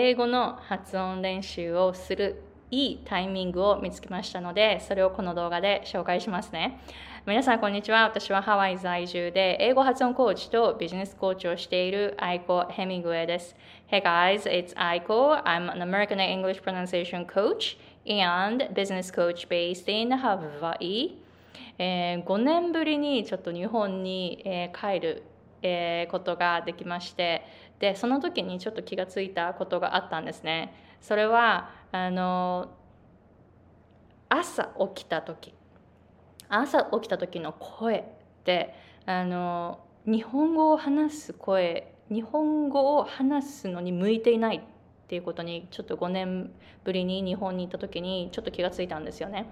[0.00, 6.78] 英語の発音練習をするいいタイミングを見つけましたので、それをこの動画で紹介しますね。
[7.26, 8.04] 皆さん、こんにちは。
[8.04, 13.56] 私はハワイ在住で英語発音コーチとビジネスコーチをしているアイコ・ヘミングウェイです。
[13.90, 15.42] Hey guys, it's Aiko.
[15.42, 17.76] I'm an American English pronunciation coach
[18.06, 21.16] and business coach based in Hawaii.
[21.76, 25.24] えー、5年ぶりにちょっと日本に、えー、帰る、
[25.62, 27.42] えー、ことができまして
[27.78, 30.74] でその時にちょっと気がついたことがあったんですね。
[31.00, 32.70] それはあの
[34.28, 35.54] 朝起きた時
[36.48, 38.04] 朝起きた時の声っ
[38.44, 38.74] て
[39.06, 44.60] あの日本語を話す声日本語を話すのに向いていないっ
[45.08, 46.50] ていうことにちょっと5年
[46.84, 49.50] ぶりに日本に行った時にちょっと気がついたんですよね。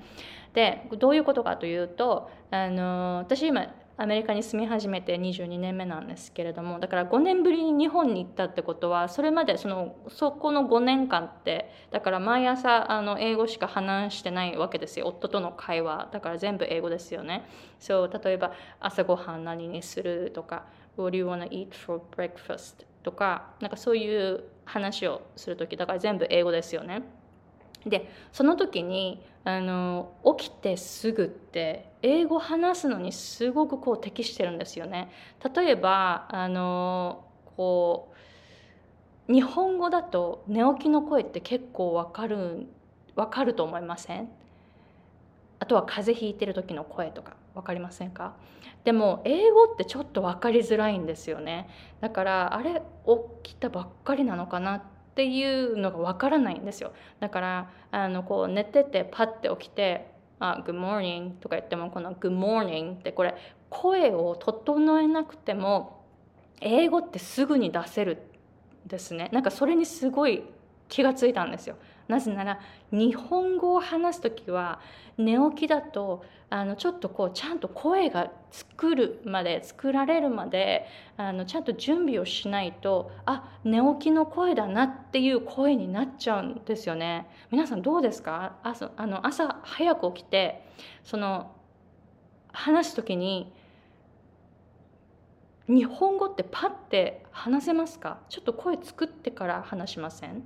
[0.55, 3.67] でどういうことかというとあの私今
[3.99, 15.07] アメリカに住み始めて22年目なんですけれどもだから5年ぶりに日本に行ったってことはそれまでそのそこの5年間ってだから毎朝あの英語しか話してないわけですよ。
[15.07, 16.09] 夫との会話。
[16.13, 17.49] だから全部英語ですよね。
[17.81, 22.85] そう例えば朝ごはん何にするとか What do you wanna eat for breakfast?
[23.03, 27.03] とかなんかそういう話をする時だから全部英語ですよね。
[27.87, 35.09] でその時にあの起きてすぐって英語話すのにすごくこう適してるんですよね。
[35.55, 37.25] 例えばあの
[37.57, 38.13] こ
[39.29, 42.67] う日本語だと寝起きの声って結構わかる
[43.15, 44.29] わかると思いません？
[45.59, 48.35] あとは風邪ひいてる時の声とか分かりませんか？
[48.85, 51.69] でも英語ってちょっと分かりづらいんですよね。
[52.01, 52.83] だからあれ
[53.43, 54.83] 起きたばっかりなのかなっ
[55.17, 56.93] っていうのがわからないんですよ。
[57.21, 63.35] だからあのこう寝ててパッて起きて「あ Good morning」とか言ってもこの「Good morning」ってこれ
[63.71, 66.05] 声を整えなくても
[66.61, 68.19] 英語ってすぐに出せる
[68.85, 69.31] ですね。
[69.33, 70.43] なんかそれにすごい
[70.89, 71.77] 気がついたんですよ。
[72.09, 72.61] なぜなら
[72.93, 74.81] 日本語を話す時は
[75.19, 80.87] 寝起きだとあのちょっとこうちゃんと声が作るまで作られるまで
[81.17, 87.27] あのちゃんと準備をしないとあ寝起きの声だなっていう声になっちゃうんですよね。
[87.51, 88.57] 皆さんどうですか？
[88.63, 90.65] 朝あの朝早く起きて
[91.03, 91.51] その
[92.53, 93.53] 話す時に
[95.67, 98.19] 日本語ってパッて話せますか？
[98.29, 100.45] ちょっと声作ってから話しません？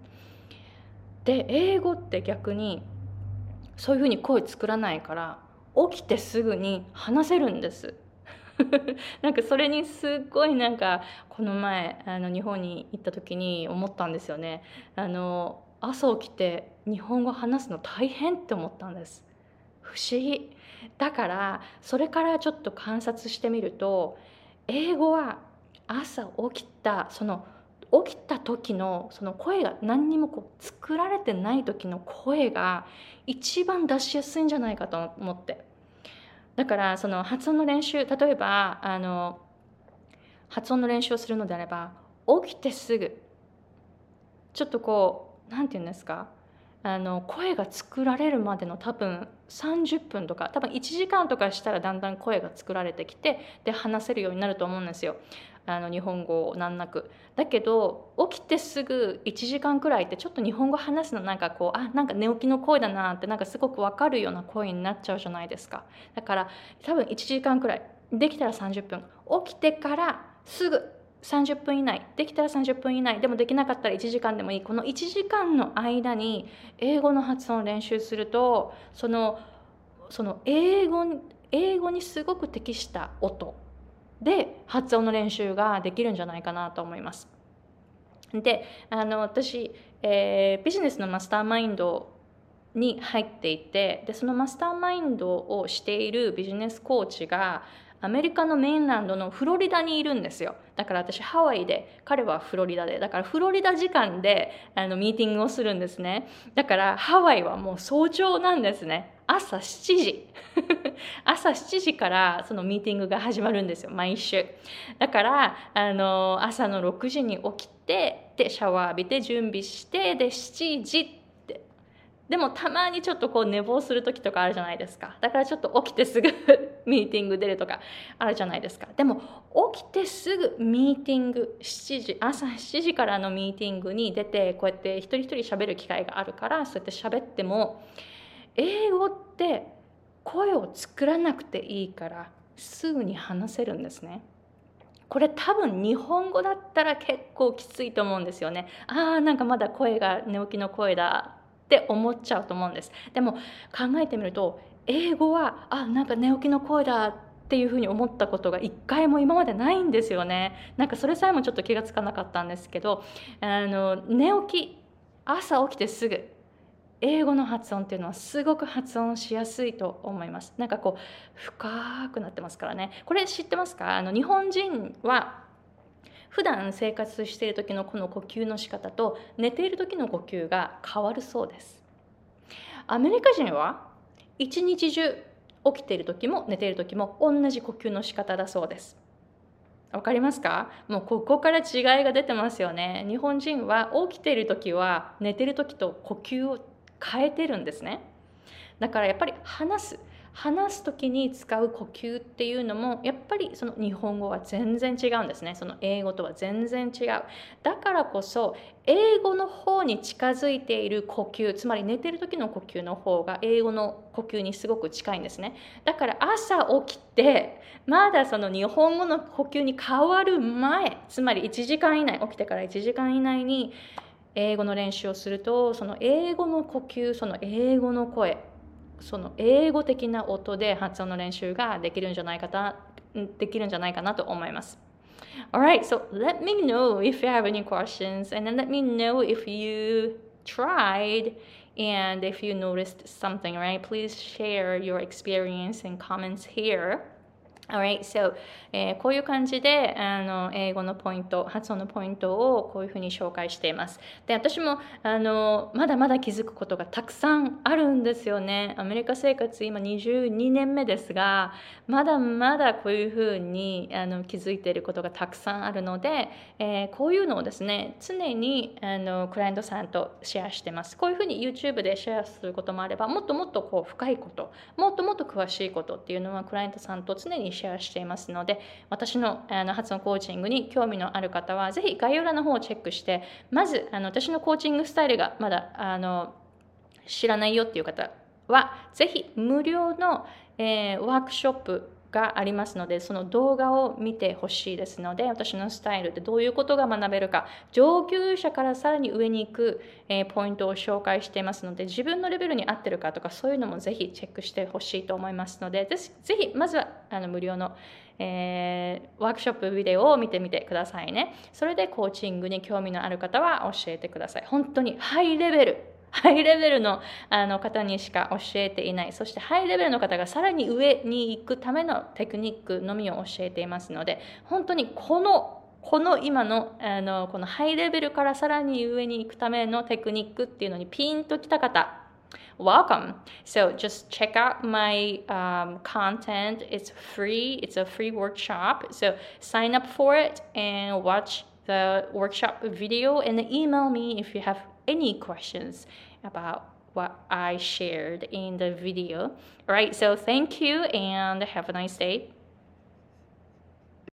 [1.25, 2.83] で英語って逆に
[3.77, 5.39] そういうふうに声作らないから
[5.91, 7.95] 起きてすぐに話せるんです。
[9.23, 14.63] なんかそれにすっごいなんかこの前あの日本に行った時に思ったんですよね。
[14.97, 19.25] あの朝起きて日本語話すの大変って思ったんです。
[19.81, 20.55] 不思議。
[20.99, 24.19] だからそれからちょっと観察してみると
[24.67, 25.39] 英語は
[25.87, 27.45] 朝起きたその
[27.93, 32.87] 起きた時のその声が何にもこう作られてない時の声が
[33.27, 35.65] 一番出しやすいんじゃないかと思って。
[36.57, 39.39] だからその発音の練習例えばあの
[40.49, 41.93] 発音の練習をするのであれば
[42.45, 43.21] 起きてすぐ。
[44.53, 46.29] ちょっとこう何て言うんですか？
[46.83, 55.17] あの声が作られるまでの多分30分とか多分1時間とかしたらだんだん声が作られてきてで話せるようになると思うんですよ。
[55.67, 57.11] あの日本語を難なく。
[57.37, 65.85] だけど起きてすぐ1時間くらいってちょっと日本語話すのなんかこうあなんか寝起きの声だなってなんかすごく分かるような声になっちゃうじゃないですか。
[66.15, 66.49] だから
[66.83, 67.83] 多分1時間くらい。
[68.13, 69.05] できたら30分。
[69.45, 76.49] 起きてからすぐ30分以内できたら30分以内でもできなかったら1時間でもいいこの1時間の間に
[76.79, 79.39] 英語の発音を練習するとその
[80.09, 81.05] その英語
[81.53, 83.55] 英語にすごく適した音
[84.21, 87.29] で発音の練習ができるんじゃないかなと思います。
[88.33, 92.13] であの私、えー、ビジネスのマスターマインド
[92.75, 97.65] に入っていてでそのマスターマインドをしているビジネスコーチが
[98.03, 100.55] アメリカのメインランドのフロリダにいるんですよ。
[100.77, 102.99] だから私ハワイで彼はフロリダで。
[102.99, 106.29] だからフロリダ時間であのミーティングをするんですね。
[106.55, 109.15] だからハワイはもう早朝なんですね。
[109.27, 110.27] 朝7時。
[111.25, 113.91] 朝7時からそのミーティングが始まるんですよ。
[113.91, 114.47] 毎週。
[114.99, 121.20] だからあの朝の6時に起きてでシャワー浴びて準備してで7時
[122.31, 125.17] でもたまにちょっとこう寝坊する時とかあるじゃないですか。
[125.21, 126.29] だからちょっと起きてすぐ
[126.87, 127.81] ミーティング出るとか
[128.21, 128.87] あるじゃないですか。
[128.97, 129.21] でも
[129.73, 137.83] 起きてすぐミーティング7時朝7時からのミーティングに出てこうやって一人一人喋る機会があるからそうやって喋っても
[138.55, 139.67] 英語って
[140.23, 144.23] 声を作らなくていいからすぐに話せるんですね。
[145.09, 148.69] これ多分日本語だったら結構きついと思うんですよね。
[148.87, 151.40] あーなんかまだ声が寝起きの声だ。
[151.71, 152.91] って思っちゃうと思うんです。
[153.15, 157.15] でも考えてみると英語はあなんか寝起きの声だっ
[157.49, 160.75] ていうふうに思ったことが一回も今までないんですよね。
[160.77, 163.05] なんかそれさえもちょっと気がつかなかったんですけど
[163.41, 164.79] あの寝起き
[165.25, 166.29] 朝起きてすぐ
[167.01, 170.53] 英語の発音っていうのはすごく発音しやすいと思います。
[170.59, 171.01] なんかこう
[171.35, 172.91] 深くなってますからね。
[173.05, 173.97] これ知ってますか？
[173.97, 175.45] あの日本人は
[176.31, 181.83] 普段生活している時のこの呼吸の仕方と寝ている時の呼吸が変わるそうです。
[182.87, 183.89] アメリカ人は
[184.39, 185.03] 一日中
[185.65, 188.97] 起きている時も寝ている時も同じ呼吸の仕方だそうです。
[189.93, 190.71] わかりますか？
[190.89, 193.05] もうここから違いが出てますよね。
[193.09, 196.65] 日本人は起きている時は寝ている時と呼吸を
[197.05, 198.01] 変えてるんですね。
[198.79, 199.99] だからやっぱり話す
[200.33, 205.55] 話す時に使う呼吸っていうのもやっぱりその日本語は全然違うんですね。
[205.55, 207.23] その英語とは全然違う。
[207.63, 208.57] だからこそ
[208.87, 215.57] 英語の方に近づいている呼吸つまり寝てる時の呼吸の方が英語の呼吸にすごく近いんですね。
[215.85, 223.73] だから朝起きてまだその日本語の呼吸に変わる前つまり1時間以内起きてから1時間以内に
[224.35, 228.39] 英語の練習をするとその英語の呼吸その英語の声
[229.01, 232.77] その英語的な音で発音の練習ができるんじゃないかな
[233.39, 234.79] できるんじゃないかなと思います。
[235.53, 239.49] Alright, so let me know if you have any questions and then let me know if
[239.49, 241.35] you tried
[241.77, 243.83] and if you noticed something, right?
[243.83, 247.01] Please share your experience and comments here.
[247.71, 248.35] Alright, so、
[248.73, 254.01] えー、こういう感じであの英語のポイント、発音のポイントをこういうふうに紹介しています。
[254.27, 258.75] で、私もあのまだまだ気づくことがたくさんあるんですよね。
[258.77, 261.53] アメリカ生活今22年目ですが、
[261.87, 266.29] まだまだこういうふうにあの気づいていることがたくさんあるので、
[266.59, 270.97] えー、こういうのをですね、常にあのクライアントさんとシェアしてます。
[270.97, 286.35] こういうふうに YouTube でシェアすることもあれば、もっともっとこう深いこと、もっともっと詳しいことっていうのはクライアントさんと常にシェアシェアしていますので私のあの発音コーチングに興味のある方はぜひ概要欄の方をチェックしてまずあの私のコーチングスタイルがまだあの
[287.07, 288.11] 知らないよっていう方
[288.49, 290.27] はぜひ無料の、
[290.59, 297.47] えー、ワークショップがありますのでその動画を見てほしいですので私のスタイルでどういうことが学べるか。
[297.73, 307.77] 上級者からさらに上に行く、えー、ポイントを紹介していますので自分のレベルに合ってるかとかそういうのもぜひチェックしてほしいと思いますのでぜひまずはあの無料の、
[308.19, 311.35] えー、ワークショップビデオを見てみてくださいね。
[311.53, 314.45] それでコーチングに興味のある方は教えてください。
[314.47, 316.00] 本当にハイレベル。
[316.11, 332.01] ハイレベルのあの方にしか教えていないそしてハイレベルの方がさらに上に行くためのテクニックのみを教えていますので本当にこのこの今のあのこのハイレベルからさらに上に行くためのテクニックっていうのにピンときた方
[332.61, 333.15] welcome.
[333.45, 336.63] So just check out my um, content.
[336.71, 337.59] It's free.
[337.63, 338.93] It's a free workshop.
[338.93, 344.43] So sign up for it and watch the workshop video and email me if you
[344.43, 345.87] have any questions
[346.25, 349.23] about what I shared in the video.
[349.69, 352.31] All right, so thank you and have a nice day.